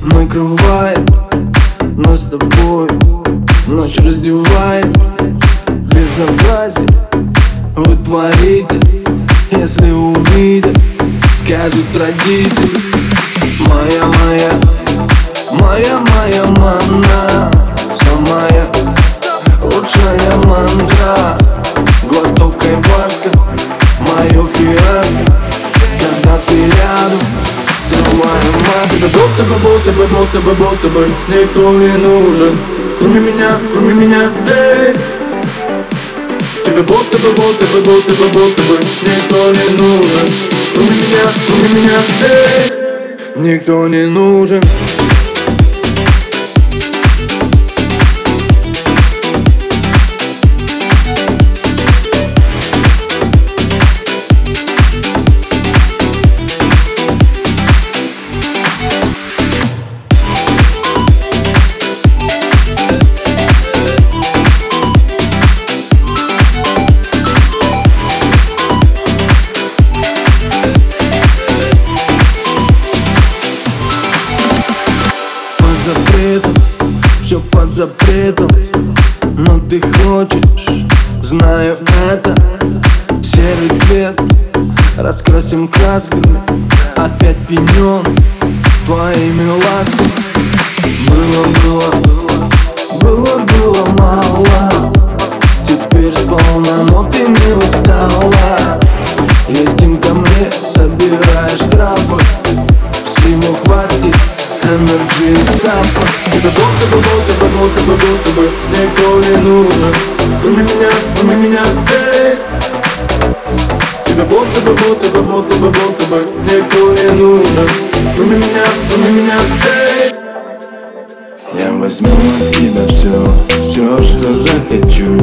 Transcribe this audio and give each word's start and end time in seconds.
Накрывает 0.00 0.98
нас 1.96 2.22
с 2.22 2.30
тобой 2.30 2.88
Ночь 3.66 3.96
раздевает 3.98 4.86
безобразие 5.66 6.88
Вы 7.76 7.96
если 9.50 9.90
увидят 9.90 10.78
Скажут 11.42 11.84
родители 11.94 12.93
Моя, 13.60 14.04
моя, 14.04 14.50
моя, 15.52 15.98
моя 15.98 16.44
мана 16.58 17.50
Самая 17.94 18.66
лучшая 19.62 20.36
мантра 20.44 21.38
Глоток 22.02 22.64
айваска, 22.64 23.30
мое 24.00 24.46
фиаско. 24.46 25.32
Когда 26.00 26.38
ты 26.46 26.64
рядом 26.64 27.20
массы 28.18 28.98
Да 29.00 29.08
будто 29.08 29.42
бы, 29.44 29.54
будто 29.62 29.92
бы, 29.92 30.06
будто 30.06 30.40
бы, 30.40 30.54
будто 30.54 30.88
бы 30.88 31.08
Никто 31.28 31.72
не 31.72 31.96
нужен. 31.96 32.58
Кроме 32.98 33.20
меня, 33.20 33.58
кроме 33.72 33.94
меня, 33.94 34.30
эй. 34.48 34.96
Тебе 36.64 36.82
будто 36.82 37.18
бы, 37.18 37.30
будто 37.30 37.66
бы, 37.66 37.80
будто 37.82 38.12
бы, 38.14 38.28
будто 38.28 38.62
бы 38.62 38.78
Никто 39.02 39.52
не 39.52 39.76
нужен. 39.76 40.28
Кроме 40.74 40.90
меня, 40.90 41.22
кроме 41.46 41.80
меня, 41.80 42.00
эй 42.22 42.73
Никто 43.36 43.88
не 43.88 44.06
нужен 44.06 44.62
под 77.50 77.74
запретом 77.74 78.48
Но 79.36 79.58
ты 79.60 79.80
хочешь, 79.80 80.86
знаю 81.22 81.76
это. 82.10 82.34
Серый 83.22 83.78
цвет 83.86 84.20
раскрасим 84.98 85.68
красками 85.68 86.40
Опять 86.96 87.38
пьянен 87.48 88.04
твоими 88.86 89.50
ласками. 89.50 90.10
Было, 91.08 91.46
было, 91.64 91.90
было, 93.00 93.38
было 93.38 93.53
и 104.64 105.34
стафа 105.34 106.00
Тебе 106.32 106.50
будто 106.50 106.84
бы, 106.90 106.96
будто 106.96 107.34
бы, 107.40 107.48
будто 107.58 107.82
бы, 107.84 107.94
будто 107.96 108.30
бы 108.32 108.44
Никто 108.70 109.06
не 109.20 109.36
нужен 109.42 109.94
Кроме 110.42 110.62
меня, 110.62 110.90
кроме 111.16 111.34
меня, 111.36 111.62
эй. 111.92 112.36
Тебе 114.06 114.22
будто 114.24 114.60
бы, 114.60 114.72
будто 114.74 115.08
бы, 115.10 115.22
будто 115.22 115.56
бы, 115.58 115.68
будто 115.68 116.04
бы 116.06 116.18
Никто 116.44 116.94
не 117.02 117.10
нужен 117.12 117.68
Кроме 118.16 118.36
меня, 118.36 118.64
кроме 118.90 119.10
меня, 119.10 119.38
эй. 119.66 120.14
Я 121.56 121.72
возьму 121.72 122.08
от 122.08 122.56
тебя 122.56 122.86
все, 122.88 123.22
все, 123.62 124.02
что 124.02 124.34
захочу 124.34 125.16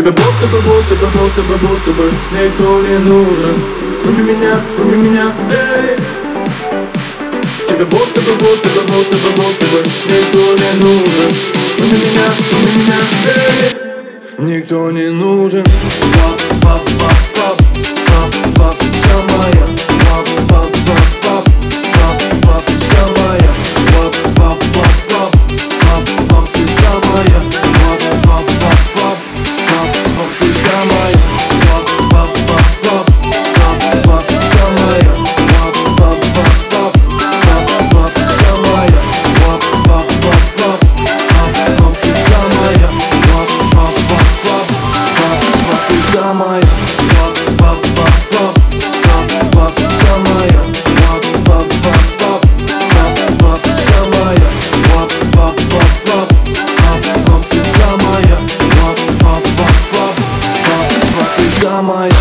Тебе 0.00 0.12
будто 0.12 0.46
бы, 0.46 0.62
будто 0.62 0.94
бы, 0.94 1.06
будто 1.12 1.42
бы, 1.42 1.58
будто 1.58 1.90
бы 1.90 2.10
Никто 2.32 2.80
не 2.80 2.98
нужен? 3.00 3.62
Кроме 4.02 4.32
меня, 4.32 4.58
кроме 4.74 4.96
меня, 4.96 5.30
эй. 5.50 5.98
Тебе 7.68 7.84
будто 7.84 8.20
бы, 8.22 8.32
будто 8.32 8.68
бы, 8.70 8.80
будто 8.80 9.16
бы, 9.18 9.30
будто 9.36 9.66
бы 9.66 9.82
Никто 10.08 10.56
не 10.56 10.72
нужен? 10.80 11.30
Кроме 11.76 11.92
меня, 11.98 12.32
кроме 12.48 12.72
меня, 12.76 12.96
эй. 14.38 14.54
Никто 14.56 14.90
не 14.90 15.10
нужен 15.10 15.64
my 61.90 62.19